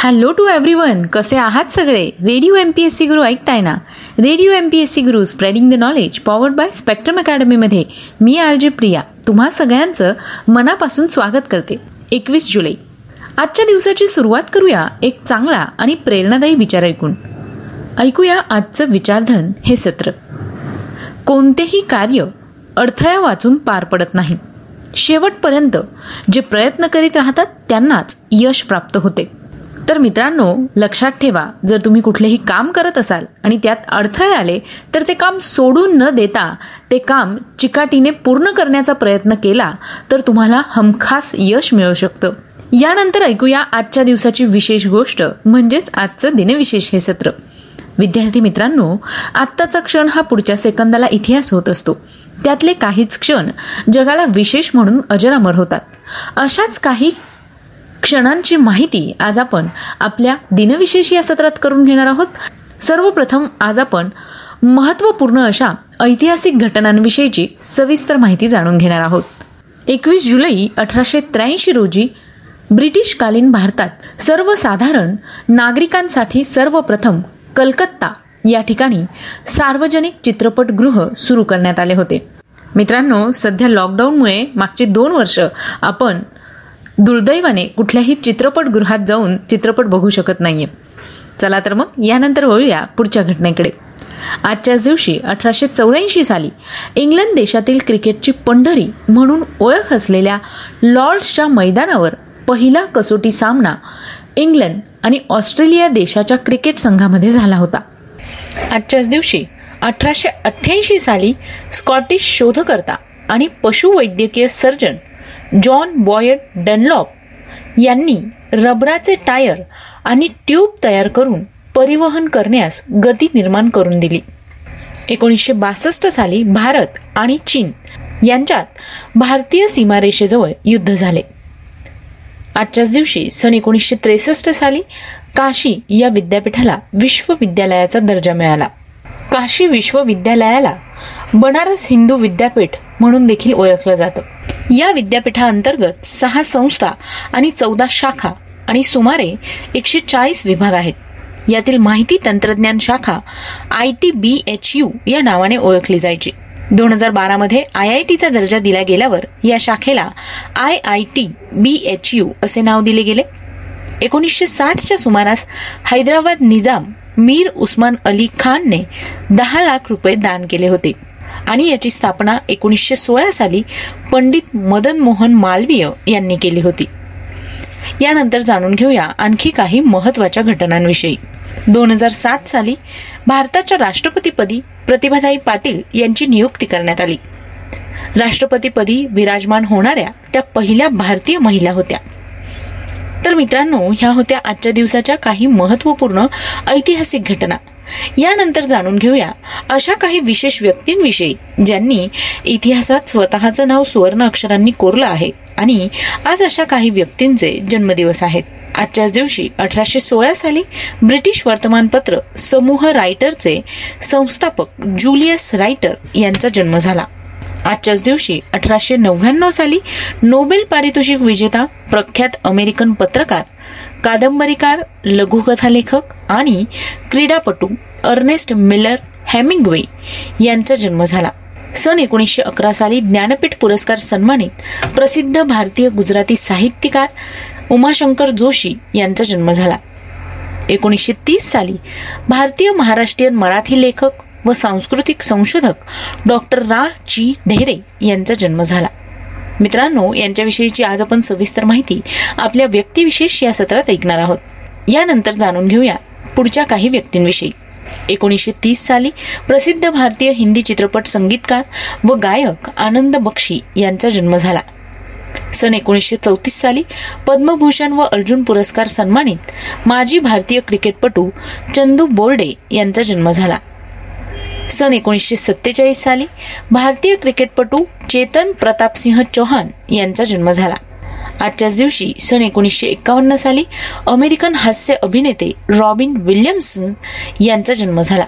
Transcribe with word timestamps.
Hello 0.00 0.32
to 0.32 0.46
every 0.46 0.74
one 0.74 1.06
कसे 1.06 1.36
आहात 1.36 1.64
सगळे? 1.72 2.06
Radio 2.06 2.54
M 2.54 2.70
P 2.76 2.82
S 2.82 2.96
C 2.96 3.06
Guru 3.06 3.22
ऐकताय 3.22 3.60
ना? 3.60 3.74
Radio 4.18 4.52
M 4.52 4.68
P 4.68 4.78
S 4.78 4.92
C 4.92 5.00
Guru 5.00 5.24
spreading 5.24 5.70
the 5.70 5.74
knowledge 5.74 6.18
powered 6.18 6.52
by 6.52 6.68
spectrum 6.76 7.18
अकॅडमीमध्ये 7.18 7.84
मी 8.20 8.36
R 8.36 8.54
J 8.54 8.68
Priya. 8.68 9.02
तुम्हा 9.26 9.50
सगळ्यांचं 9.50 10.12
मनापासून 10.48 11.06
स्वागत 11.06 11.48
करते. 11.50 11.76
एकवीस 12.12 12.52
जुलै. 12.52 12.72
आजच्या 13.38 13.64
दिवसाची 13.64 14.06
सुरुवात 14.06 14.42
करूया 14.52 14.88
एक 15.02 15.24
चांगला 15.24 15.66
आणि 15.78 15.94
प्रेरणादायी 15.94 16.54
विचार 16.54 16.82
ऐकून. 16.82 17.14
ऐकूया 17.98 18.40
आजचं 18.50 18.84
विचारधन 18.88 19.52
हे 19.64 19.76
सत्र. 19.76 20.10
कोणतेही 21.26 21.80
कार्य 21.80 22.24
अडथळा 22.76 23.20
वाचून 23.20 23.56
पार 23.56 23.84
पडत 23.84 24.14
नाही. 24.14 24.36
शेवटपर्यंत 24.94 25.76
जे 26.32 26.40
प्रयत्न 26.40 26.86
करीत 26.86 27.16
राहतात 27.16 27.46
त्यांनाच 27.68 28.16
यश 28.32 28.62
प्राप्त 28.62 28.96
होते. 28.96 29.37
तर 29.88 29.98
मित्रांनो 29.98 30.54
लक्षात 30.76 31.10
ठेवा 31.10 31.46
जर 31.68 31.78
तुम्ही 31.84 32.00
कुठलेही 32.00 32.36
काम 32.36 32.70
करत 32.70 32.98
असाल 32.98 33.24
आणि 33.44 33.58
त्यात 33.62 33.76
अडथळे 33.88 34.34
आले 34.34 34.58
तर 34.94 35.02
ते 35.08 35.14
काम 35.14 35.38
सोडून 35.38 35.98
न 35.98 36.08
देता 36.10 36.54
ते 36.90 36.98
काम 36.98 37.36
चिकाटीने 37.58 38.10
पूर्ण 38.10 38.50
करण्याचा 38.50 38.92
प्रयत्न 38.92 39.34
केला 39.34 39.72
तर 40.10 40.20
तुम्हाला 40.20 40.62
हमखास 40.66 41.30
यश 41.34 41.74
मिळू 41.74 41.94
शकतं. 41.94 42.32
यानंतर 42.72 43.22
ऐकूया 43.22 43.60
आजच्या 43.60 44.02
दिवसाची 44.02 44.44
विशेष 44.44 44.86
गोष्ट 44.86 45.22
म्हणजेच 45.44 45.90
आजचं 45.94 46.30
दिनविशेष 46.34 46.90
हे 46.92 47.00
सत्र. 47.00 47.30
विद्यार्थी 47.98 48.40
मित्रांनो 48.40 48.96
आत्ताचा 49.34 49.80
क्षण 49.80 50.08
हा 50.08 50.20
पुढच्या 50.20 50.56
सेकंदाला 50.56 51.06
इतिहास 51.10 51.52
होत 51.52 51.68
असतो. 51.68 51.94
त्यातले 52.44 52.72
काहीच 52.72 53.18
क्षण 53.18 53.50
जगाला 53.92 54.24
विशेष 54.28 54.70
म्हणून 54.74 55.00
अजरामर 55.10 55.54
होतात. 55.54 55.80
अशाच 56.36 56.78
काही 56.78 57.10
क्षणांची 58.02 58.56
माहिती 58.56 59.12
आज 59.20 59.38
आपण 59.38 59.66
आपल्या 60.00 60.36
दिनविशेष 60.50 61.12
या 61.12 61.22
सत्रात 61.22 61.50
करून 61.62 61.84
घेणार 61.84 62.06
आहोत. 62.06 62.26
सर्वप्रथम 62.80 63.46
आज 63.60 63.78
आपण 63.78 64.08
महत्त्वपूर्ण 64.62 65.38
अशा 65.38 65.68
ऐतिहासिक 66.00 66.58
घटनांविषयीची 66.58 67.46
सविस्तर 67.60 68.16
माहिती 68.16 68.48
जाणून 68.48 68.78
घेणार 68.78 69.00
आहोत. 69.00 69.22
एकवीस 69.86 70.30
जुलै 70.30 70.66
अठराशे 70.76 71.20
त्र्याऐंशी 71.20 71.72
रोजी 71.72 72.06
ब्रिटिशकालीन 72.70 73.50
भारतात 73.50 73.88
सर्वसाधारण 74.20 75.16
नागरिकांसाठी 75.48 76.44
सर्वप्रथम 76.44 77.20
कलकत्ता 77.56 78.12
या 78.50 78.60
ठिकाणी 78.60 79.02
सार्वजनिक 79.46 80.14
चित्रपटगृह 80.24 81.08
सुरू 81.16 81.44
करण्यात 81.44 81.78
आले 81.78 81.94
होते. 81.94 82.28
मित्रांनो 82.76 83.30
सध्या 83.34 83.68
लॉकडाऊनमुळे 83.68 84.44
मागचे 84.54 84.84
दोन 84.84 85.12
वर्ष 85.12 85.40
आपण 85.82 86.18
दुर्दैवाने 86.98 87.64
कुठल्याही 87.66 88.14
चित्रपटगृहात 88.14 88.98
जाऊन 89.08 89.36
चित्रपट 89.50 89.86
बघू 89.86 90.08
शकत 90.10 90.40
नाहीये. 90.40 90.66
चला 91.40 91.60
तर 91.60 91.74
मग 91.74 92.04
यानंतर 92.04 92.44
वळूया 92.44 92.84
पुढच्या 92.96 93.22
घटनेकडे. 93.22 93.70
आजच्याच 94.44 94.84
दिवशी 94.84 95.18
अठराशे 95.24 95.66
चौऱ्याऐंशी 95.66 96.24
साली 96.24 96.48
इंग्लंड 96.94 97.34
देशातील 97.34 97.78
क्रिकेटची 97.86 98.32
पंढरी 98.46 98.86
म्हणून 99.08 99.42
ओळख 99.60 99.92
असलेल्या 99.92 100.38
लॉर्ड्सच्या 100.82 101.46
मैदानावर 101.46 102.14
पहिला 102.48 102.84
कसोटी 102.84 103.30
सामना 103.30 103.74
इंग्लंड 104.36 104.80
आणि 105.02 105.18
ऑस्ट्रेलिया 105.30 105.88
देशाच्या 105.88 106.36
क्रिकेट 106.36 106.78
संघामध्ये 106.78 107.30
झाला 107.30 107.56
होता. 107.56 107.80
आजच्याच 108.72 109.08
दिवशी 109.08 109.44
अठराशे 109.82 110.28
अठ्ठ्याऐंशी 110.44 110.98
साली 110.98 111.32
स्कॉटिश 111.72 112.22
शोधकर्ता 112.38 112.96
आणि 113.28 113.46
पशुवैद्यकीय 113.62 114.48
सर्जन 114.48 114.96
जॉन 115.62 115.92
बॉयड 115.96 116.38
डनलॉप 116.56 117.08
यांनी 117.78 118.16
रबराचे 118.52 119.14
टायर 119.14 119.56
आणि 120.04 120.28
ट्यूब 120.46 120.70
तयार 120.84 121.08
करून 121.08 121.44
परिवहन 121.74 122.28
करण्यास 122.28 122.82
गती 123.04 123.26
निर्माण 123.34 123.68
करून 123.68 124.00
दिली. 124.00 124.20
एकोणीसशे 125.08 125.52
बासष्ट 125.52 126.06
साली 126.06 126.42
भारत 126.42 126.86
आणि 127.16 127.36
चीन 127.46 127.72
यांच्यात 128.26 128.64
भारतीय 129.14 129.68
सीमारेषेजवळ 129.68 130.52
युद्ध 130.64 130.94
झाले. 130.94 131.22
आजच्याच 132.54 132.92
दिवशी 132.92 133.30
सन 133.32 133.54
एकोणीसशे 133.54 133.96
त्रेसष्ट 134.04 134.50
साली 134.50 134.80
काशी 135.36 135.80
या 135.88 136.08
विद्यापीठाला 136.08 136.78
विश्वविद्यालयाचा 136.92 137.98
दर्जा 137.98 138.32
मिळाला. 138.32 138.68
काशी 139.32 139.66
विश्वविद्यालयाला 139.66 140.76
बनारस 141.34 141.86
हिंदू 141.90 142.16
विद्यापीठ 142.16 142.68
म्हणून 143.00 143.26
देखील 143.26 143.52
ओळखलं 143.52 143.94
जातं. 143.94 144.22
या 144.76 144.90
विद्यापीठाअंतर्गत 144.90 146.04
सहा 146.04 146.42
संस्था 146.42 146.90
आणि 147.32 147.50
चौदा 147.50 147.86
शाखा 147.90 148.30
आणि 148.68 148.82
सुमारे 148.82 149.34
एकशे 149.74 149.98
चाळीस 149.98 150.46
विभाग 150.46 150.72
आहेत. 150.72 150.94
यातील 151.48 151.76
माहिती 151.78 152.16
तंत्रज्ञान 152.24 152.78
शाखा 152.78 153.18
I 153.70 153.92
T 154.02 154.10
B 154.10 154.42
H 154.46 154.72
U 154.74 154.90
या 155.06 155.20
नावाने 155.20 155.56
ओळखली 155.56 155.98
जायची. 155.98 156.30
दोन 156.70 156.92
हजार 156.92 157.10
बारामध्ये 157.10 157.62
आय 157.74 157.88
आय 157.88 158.02
टीचा 158.02 158.28
दर्जा 158.28 158.58
दिला 158.58 158.82
गेल्यावर 158.82 159.24
या 159.44 159.56
शाखेला 159.60 160.08
I 160.56 160.76
I 160.76 161.02
T 161.16 161.26
B 161.52 161.74
H 161.84 162.10
U 162.14 162.28
असे 162.42 162.60
नाव 162.60 162.80
दिले 162.80 163.02
गेले. 163.02 163.22
एकोणीसशे 164.02 164.46
साठच्या 164.46 164.98
सुमारास 164.98 165.46
हैदराबाद 165.92 166.36
निजाम 166.40 166.84
मीर 167.16 167.48
उस्मान 167.48 167.94
अली 168.04 168.26
खानने 168.38 168.82
दहा 169.30 169.62
लाख 169.62 169.78
रुपये 169.90 170.14
दान 170.14 170.46
केले 170.50 170.68
होते. 170.68 170.92
आणि 171.48 171.68
याची 171.68 171.90
स्थापना 171.90 172.38
एकोणीसशे 172.48 172.96
सोळा 172.96 173.30
साली 173.30 173.62
पंडित 174.12 174.56
मदन 174.56 174.98
मोहन 174.98 175.34
मालवीय 175.34 175.88
यांनी 176.06 176.36
केली 176.36 176.60
होती. 176.60 176.84
यानंतर 178.00 178.38
जाणून 178.38 178.74
घेऊया 178.74 179.04
आणखी 179.04 179.50
काही 179.50 179.80
महत्त्वाच्या 179.80 180.42
घटनांविषयी. 180.42 181.16
दोन 181.68 181.90
हजार 181.90 182.10
सात 182.10 182.48
साली 182.48 182.74
भारताच्या 183.26 183.78
राष्ट्रपतीपदी 183.78 184.60
प्रतिभाताई 184.86 185.36
पाटील 185.36 185.82
यांची 185.94 186.26
नियुक्ती 186.26 186.66
करण्यात 186.66 187.00
आली. 187.00 187.16
राष्ट्रपतीपदी 188.16 189.06
विराजमान 189.10 189.64
होणाऱ्या 189.64 190.08
त्या 190.32 190.42
पहिल्या 190.42 190.88
भारतीय 190.88 191.38
महिला 191.38 191.72
होत्या. 191.72 191.98
तर 193.24 193.34
मित्रांनो 193.34 193.90
ह्या 193.98 194.10
होत्या 194.10 194.38
आजच्या 194.44 194.72
दिवसाच्या 194.72 195.16
काही 195.16 195.46
महत्त्वपूर्ण 195.46 196.26
ऐतिहासिक 196.66 197.22
घटना. 197.22 197.56
यानंतर 198.18 198.60
जाणून 198.60 198.96
घेऊया 198.96 199.30
अशा 199.70 199.94
काही 199.94 200.20
विशेष 200.20 200.62
व्यक्तींविषयी 200.62 201.34
ज्यांनी 201.66 202.08
इतिहासात 202.44 203.08
स्वतःचं 203.08 203.68
नाव 203.68 203.84
सुवर्ण 203.84 204.26
अक्षरांनी 204.26 204.70
कोरलं 204.70 205.06
आहे 205.06 205.30
आणि 205.58 205.88
आज 206.24 206.42
अशा 206.42 206.64
काही 206.64 206.90
व्यक्तींचे 206.90 207.58
जन्मदिवस 207.70 208.22
आहेत. 208.22 208.42
आजच्याच 208.74 209.12
दिवशी 209.12 209.48
अठराशे 209.58 210.00
सोळा 210.00 210.34
साली 210.34 210.62
ब्रिटिश 211.02 211.46
वर्तमानपत्र 211.46 212.18
समूह 212.36 212.90
रायटरचे 212.90 213.60
संस्थापक 214.02 214.66
जुलियस 214.98 215.54
रायटर 215.54 215.94
यांचा 216.14 216.48
जन्म 216.48 216.76
झाला. 216.78 217.04
आजच्याच 217.64 218.02
दिवशी 218.02 218.40
अठराशे 218.52 218.96
नव्याण्णव 218.96 219.50
साली 219.50 219.78
नोबेल 220.22 220.64
पारितोषिक 220.64 221.20
विजेता 221.20 221.64
प्रख्यात 221.64 222.36
अमेरिकन 222.44 222.92
पत्रकार 222.92 223.42
कादंबरीकार 224.04 224.82
लघुकथालेखक 225.04 226.00
आणि 226.28 226.64
क्रीडापटू 227.10 227.68
अर्नेस्ट 228.04 228.52
मिलर 228.52 228.96
हॅमिंगवे 229.26 229.80
यांचा 230.40 230.74
जन्म 230.74 231.04
झाला. 231.04 231.30
सन 231.74 231.98
एकोणीसशे 231.98 232.42
अकरा 232.42 232.72
साली 232.72 233.00
ज्ञानपीठ 233.00 233.56
पुरस्कार 233.60 233.98
सन्मानित 233.98 234.88
प्रसिद्ध 234.94 235.42
भारतीय 235.42 235.88
गुजराती 235.88 236.36
साहित्यकार 236.36 237.08
उमाशंकर 237.70 238.30
जोशी 238.30 238.74
यांचा 238.94 239.24
जन्म 239.24 239.52
झाला. 239.52 239.76
एकोणीसशे 240.68 241.12
तीस 241.12 241.50
साली 241.52 241.76
भारतीय 242.28 242.70
महाराष्ट्रीयन 242.70 243.34
मराठी 243.34 243.80
लेखक 243.80 244.10
व 244.48 244.52
सांस्कृतिक 244.52 245.22
संशोधक 245.22 245.74
डॉक्टर 246.26 246.58
रा 246.58 246.88
ची 247.08 247.32
ढेरे 247.48 248.06
यांचा 248.06 248.34
जन्म 248.34 248.62
झाला. 248.62 248.86
मित्रांनो 249.60 250.14
यांच्याविषयीची 250.14 250.82
आज 250.82 251.00
आपण 251.00 251.20
सविस्तर 251.20 251.64
माहिती 251.64 252.00
आपल्या 252.36 252.66
व्यक्तिविशेष 252.66 253.42
या 253.42 253.52
सत्रात 253.52 253.90
ऐकणार 253.90 254.18
आहोत. 254.18 254.38
यानंतर 254.88 255.30
जाणून 255.30 255.68
घेऊया 255.68 255.96
पुढच्या 256.36 256.64
काही 256.64 256.88
व्यक्तींविषयी. 256.88 257.50
एकोणीसशे 258.08 258.52
तीस 258.64 258.86
साली 258.86 259.10
प्रसिद्ध 259.46 259.90
भारतीय 259.90 260.32
हिंदी 260.32 260.62
चित्रपट 260.62 261.06
संगीतकार 261.06 261.62
व 262.04 262.14
गायक 262.14 262.70
आनंद 262.76 263.16
बक्षी 263.16 263.60
यांचा 263.76 264.08
जन्म 264.08 264.36
झाला. 264.36 264.60
सन 265.54 265.74
एकोणीसशे 265.74 266.16
चौतीस 266.16 266.60
साली 266.60 266.82
पद्मभूषण 267.26 267.92
व 267.92 268.00
अर्जुन 268.00 268.42
पुरस्कार 268.42 268.86
सन्मानित 268.86 269.52
माजी 269.86 270.18
भारतीय 270.18 270.60
क्रिकेटपटू 270.60 271.30
चंदू 271.76 272.06
बोर्डे 272.06 272.52
यांचा 272.70 273.02
जन्म 273.02 273.30
झाला. 273.30 273.58
सन 274.70 274.92
एकोणीसशे 274.92 275.36
सत्तेचाळीस 275.36 276.02
साली 276.02 276.26
भारतीय 276.70 277.16
क्रिकेटपटू 277.16 277.84
चेतन 278.10 278.52
प्रतापसिंह 278.52 279.22
चौहान 279.34 279.94
यांचा 279.94 280.24
जन्म 280.24 280.50
झाला. 280.52 280.74
आजच्याच 281.40 281.76
दिवशी 281.76 282.12
सन 282.20 282.42
एकोणीसशे 282.42 282.86
एकावन्न 282.86 283.34
साली 283.34 283.64
अमेरिकन 284.06 284.54
हास्य 284.54 284.94
अभिनेते 284.94 285.50
रॉबिन 285.68 286.16
विल्यम्सन 286.16 286.92
यांचा 287.40 287.74
जन्म 287.74 288.00
झाला. 288.00 288.24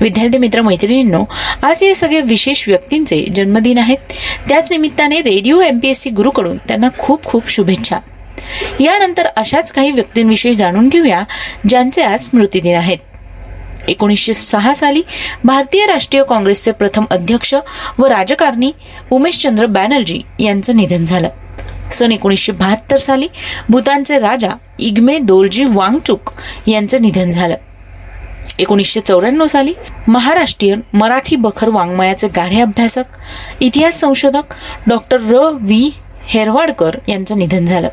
विद्यार्थी 0.00 0.38
मित्र 0.38 0.62
मैत्रिणींनो 0.62 1.24
आज 1.62 1.84
या 1.84 1.94
सगळ्या 1.94 2.20
विशेष 2.20 2.68
व्यक्तींचे 2.68 3.24
जन्मदिन 3.34 3.78
आहेत. 3.78 3.98
त्याच 4.48 4.70
निमित्ताने 4.70 5.20
radio 5.20 5.60
M 5.60 5.78
P 5.78 5.88
S 5.88 6.00
C 6.00 6.10
गुरुकडून 6.10 6.56
त्यांना 6.56 6.88
खूप 6.98 7.24
खूप 7.24 7.48
शुभेच्छा. 7.48 7.98
यानंतर 8.80 9.26
अशाच 9.36 9.72
काही 9.72 9.90
व्यक्तींविषयी 9.90 10.54
जाणून 10.54 10.88
घेऊया 10.88 11.22
ज्यांचे 11.68 12.02
आज 12.02 12.20
स्मृतिदिन 12.20 12.76
आहेत. 12.76 12.98
एकोणीसशे 13.88 14.34
सहा 14.34 14.74
साली 14.74 15.02
भारतीय 15.44 15.86
राष्ट्रीय 15.86 16.22
काँग्रेसचे 16.22 16.72
प्रथम 16.72 17.04
अध्यक्ष 17.10 17.54
व 17.98 18.06
राजकारणी 18.06 18.72
उमेशचंद्र 19.10 19.66
बॅनर्जी 19.66 20.20
यांचं 20.38 20.76
निधन 20.76 21.04
झालं. 21.04 21.28
सन 21.92 22.12
एकोणीसशे 22.12 22.52
बहात्तर 22.52 22.96
साली 22.96 23.28
भूतानचे 23.68 24.18
राजा 24.18 24.50
इग्मे 24.78 25.18
दोलजी 25.18 25.64
वांगचुक 25.64 26.30
यांचं 26.66 26.96
निधन 27.00 27.30
झालं. 27.30 27.54
एकोणीसशे 28.58 29.00
चौऱ्याण्णव 29.00 29.46
साली 29.46 29.74
महाराष्ट्रीयन 30.08 30.80
मराठी 30.92 31.36
बखर 31.36 31.68
वाङ्मयाचे 31.68 32.28
गाढे 32.28 32.60
अभ्यासक 32.60 33.04
इतिहास 33.60 34.00
संशोधक 34.00 34.54
डॉक्टर 34.86 35.16
र. 35.20 35.34
व्ही. 35.52 35.90
हेरवाडकर 36.26 36.90
यांचं 37.08 37.38
निधन 37.38 37.64
झालं. 37.64 37.88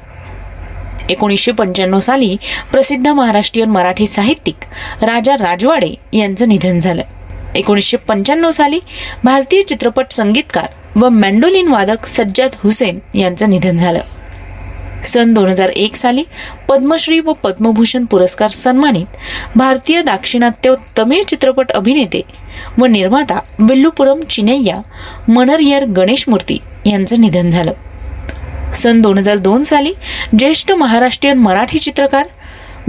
एकोणीसशे 1.12 1.52
पंच्याण्णव 1.52 2.00
साली 2.00 2.36
प्रसिद्ध 2.72 3.08
महाराष्ट्रीयन 3.08 3.70
मराठी 3.70 4.06
साहित्यिक 4.08 5.04
राजा 5.04 5.36
राजवाडे 5.36 5.94
यांचं 6.14 6.48
निधन 6.48 6.80
झालं. 6.80 7.02
एकोणीसशे 7.56 7.98
पंच्याण्णव 7.98 8.52
साली 8.52 8.80
भारतीय 9.24 9.62
चित्रपट 9.62 10.12
संगीतकार 10.12 10.68
व 10.96 11.10
मॅन्डोलिन 11.10 11.68
वादक 11.68 12.06
सज्जाद 12.06 12.50
हुसेन 12.64 13.00
यांचं 13.18 13.50
निधन 13.50 13.78
झालं. 13.78 14.00
सन 15.04 15.34
दोन 15.34 15.50
हजार 15.50 15.70
एक 15.70 15.96
साली 15.96 16.24
पद्मश्री 16.70 17.20
व 17.20 17.34
पद्मभूषण 17.34 18.06
पुरस्कार 18.06 18.50
सन्मानित 18.50 19.18
भारतीय 19.56 20.02
दाक्षिणात्य 20.02 20.74
तमिळ 20.98 21.22
चित्रपट 21.22 21.72
अभिनेते 21.72 22.22
व 22.78 22.86
निर्माता 22.86 23.40
विल्लुपुरम 23.60 24.20
चिनैया 24.30 24.76
मनरियर 25.28 25.86
गणेश 25.86 26.26
मूर्ती 26.28 26.58
यांचं 26.86 27.22
निधन 27.22 27.50
झालं. 27.50 27.72
सन 28.76 29.02
दोन 29.02 29.18
हजार 29.18 29.38
दोन 29.38 29.64
साली 29.64 29.94
ज्येष्ठ 30.38 30.72
महाराष्ट्रीयन 30.72 31.38
मराठी 31.38 31.78
चित्रकार 31.78 32.28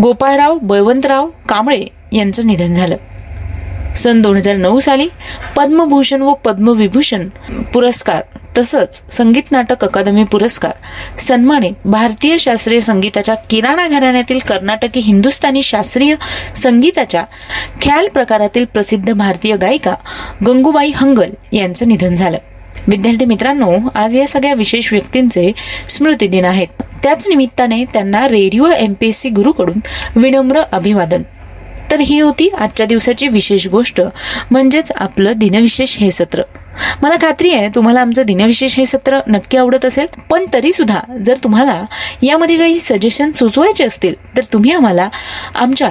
गोपाळराव 0.01 0.59
बळवंतराव 0.63 1.29
कांबळे 1.49 1.85
यांचं 2.13 2.47
निधन 2.47 2.73
झालं. 2.75 2.97
सन 3.97 4.21
दोन 4.23 4.37
हजार 4.37 4.57
नऊ 4.57 4.79
साली 4.79 5.09
पद्मभूषण 5.57 6.23
व 6.23 6.33
पद्मविभूषण 6.35 7.29
पुरस्कार 7.73 8.23
तसंच 8.59 9.03
संगीत 9.13 9.51
नाटक 9.53 9.85
अकादमी 9.85 10.25
पुरस्कार 10.25 11.19
सन्मानित 11.19 11.87
भारतीय 11.87 12.37
शास्त्रीय 12.39 12.81
संगीताच्या 12.81 13.35
किराणा 13.51 13.87
घराण्यातील 13.89 14.39
कर्नाटकी 14.39 15.01
हिंदुस्थानी 15.01 15.63
शास्त्रीय 15.63 16.15
संगीताच्या 16.57 17.25
ख्याल 17.83 18.09
प्रकारातील 18.09 18.65
प्रसिद्ध 18.65 19.13
भारतीय 19.13 19.57
गायिका 19.57 19.95
गंगूबाई 20.47 20.91
हंगल 20.95 21.31
यांचं 21.53 21.89
निधन 21.89 22.15
झालं. 22.15 22.39
विद्यार्थी 22.89 23.25
मित्रांनो 23.25 23.71
आज 23.95 24.15
या 24.17 24.27
सगळ्या 24.27 24.55
विशेष 24.55 24.93
व्यक्तींचे 24.93 25.51
स्मृती 25.89 26.27
दिन 26.27 26.45
आहेत. 26.45 26.69
त्याच 27.03 27.29
निमित्ताने 27.29 27.85
त्यांना 27.85 28.27
radio 28.29 28.67
M 28.67 28.93
P 28.93 29.09
S 29.09 29.21
C 29.21 29.29
गुरुकडून 29.29 29.79
विनम्र 30.17 30.63
अभिवादन. 30.73 31.23
तर 31.91 32.01
ही 32.01 32.19
होती 32.21 32.49
आजच्या 32.59 32.87
दिवसाची 32.87 33.29
विशेष 33.29 33.67
गोष्ट 33.69 34.01
म्हणजेच 34.51 34.93
आपलं 34.93 35.33
दिनविशेष 35.37 35.97
हे 35.99 36.11
सत्र. 36.11 36.43
मला 37.03 37.17
खात्री 37.23 37.51
आहे 37.53 37.69
तुम्हाला 37.75 38.01
आमचं 38.01 38.23
दिनविशेष 38.23 38.77
हे 38.77 38.87
सत्र 38.87 39.19
नक्की 39.27 39.57
आवडत 39.57 39.85
असेल 39.85 40.07
पण 40.31 40.45
तरी 40.55 40.73
सुद्धा 40.73 41.01
जर 41.27 41.39
तुम्हाला 41.45 41.83
यामध्ये 42.23 42.57
काही 42.59 42.79
सजेशन 42.79 43.33
सुचवायचे 43.33 43.85
असतील 43.85 44.15
तर 44.37 44.43
तुम्ही 44.53 44.73
आम्हाला 44.73 45.09
आमच्या 45.55 45.89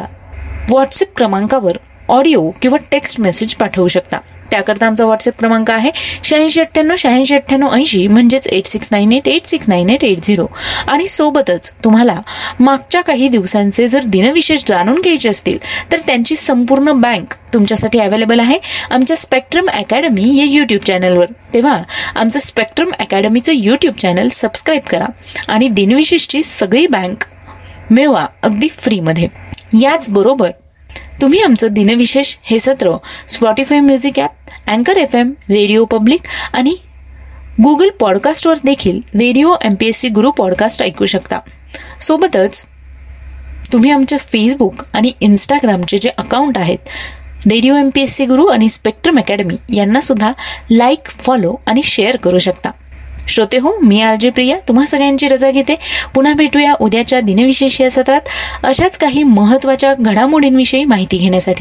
व्हॉट्सअप 0.69 1.15
क्रमांकावर 1.17 1.77
ऑडिओ 2.11 2.49
किंवा 2.61 2.77
टेक्स्ट 2.91 3.19
मेसेज 3.19 3.53
पाठवू 3.55 3.87
शकता. 3.87 4.17
त्याकरता 4.51 4.85
आमचा 4.85 5.05
व्हॉट्सअप 5.05 5.37
क्रमांक 5.39 5.69
आहे 5.71 5.89
शहाऐंशी 6.23 6.59
अठ्ठ्याण्णव 6.61 6.95
शहाऐंशी 6.97 7.35
अठ्ठ्याण्णव 7.35 7.73
ऐंशी 7.75 8.05
म्हणजेच 8.07 8.47
eight 8.47 8.65
six 8.67 8.87
nine 8.91 9.11
eight 9.11 9.27
eight 9.27 9.45
six 9.47 9.69
nine 9.69 9.89
eight 9.89 10.03
eight 10.03 10.19
zero 10.19 10.45
आणि 10.87 11.05
सोबतच 11.07 11.71
तुम्हाला 11.83 12.19
मागच्या 12.59 13.01
काही 13.01 13.27
दिवसांचे 13.27 13.87
जर 13.87 14.05
दिनविशेष 14.05 14.63
जाणून 14.67 14.99
घ्यायचे 15.01 15.29
असतील 15.29 15.57
तर 15.91 15.99
त्यांची 16.07 16.35
संपूर्ण 16.35 16.91
बँक 17.01 17.33
तुमच्यासाठी 17.53 17.99
अवेलेबल 17.99 18.39
आहे. 18.39 18.57
आमच्या 18.91 19.17
स्पेक्ट्रम 19.17 19.69
अकॅडमी 19.69 20.35
या 20.37 20.45
यूट्यूब 20.45 20.81
चॅनलवर 20.81 21.31
तेव्हा 21.53 21.77
आमचं 22.15 22.39
स्पेक्ट्रम 22.39 22.91
अकॅडमीचं 22.99 23.53
यूट्यूब 23.55 23.93
चॅनल 23.95 24.29
सबस्क्राईब 24.31 24.81
करा 24.89 25.05
आणि 25.47 25.67
दिनविशेषची 25.69 26.41
सगळी 26.43 26.87
बँक 26.87 27.23
मिळवा 27.91 28.25
अगदी 28.43 28.67
फ्रीमध्ये 28.73 29.27
याचबरोबर 29.81 30.49
तुम्ही 31.21 31.39
आमचं 31.41 31.73
दिनविशेष 31.73 32.35
हे 32.43 32.57
सत्र 32.59 32.95
स्पॉटीफाय 33.29 33.79
म्युझिक 33.79 34.19
ॲप 34.19 34.49
अँकर 34.67 34.97
एफ 34.97 35.15
एम 35.15 35.31
रेडिओ 35.49 35.83
पब्लिक 35.85 36.27
आणि 36.53 36.75
गुगल 37.63 37.89
पॉडकास्टवर 37.99 38.57
देखील 38.65 38.99
radio 39.13 39.53
M 39.61 39.73
P 39.79 39.87
S 39.87 39.99
C 40.01 40.09
Guru 40.09 40.31
podcast 40.31 40.81
ऐकू 40.83 41.05
शकता. 41.05 41.39
सोबतच 42.01 42.65
तुम्ही 43.73 43.91
आमच्या 43.91 44.17
फेसबुक 44.17 44.83
आणि 44.93 45.11
इंस्टाग्रामचे 45.19 45.97
जे 45.97 46.09
अकाउंट 46.17 46.57
आहेत 46.57 46.89
radio 47.45 47.75
M 47.75 47.89
P 47.89 48.01
S 48.01 48.15
C 48.17 48.25
Guru 48.25 48.45
आणि 48.47 48.69
स्पेक्ट्रम 48.69 49.19
अकॅडमी 49.19 49.55
यांनासुद्धा 49.75 50.31
लाईक 50.71 51.09
फॉलो 51.09 51.55
आणि 51.67 51.81
शेअर 51.83 52.15
करू 52.15 52.39
शकता. 52.39 52.71
श्रोते 53.27 53.57
हो 53.57 53.73
मी 53.83 54.01
आर 54.01 54.15
जे 54.15 54.29
प्रिया. 54.29 54.57
तुम्हा 54.67 54.85
सगळ्यांची 54.85 55.27
रजा 55.27 55.51
घेते. 55.51 55.75
पुन्हा 56.15 56.33
भेटूया 56.33 56.73
उद्याच्या 56.79 57.21
दिनविशेष 57.21 57.81
या 57.81 57.91
सत्रात. 57.91 58.21
अशाच 58.63 58.97
काही 58.97 59.23
महत्त्वाच्या 59.23 59.93
घडामोडींविषयी 59.99 60.85
माहिती 60.85 61.17
घेण्यासाठी. 61.17 61.59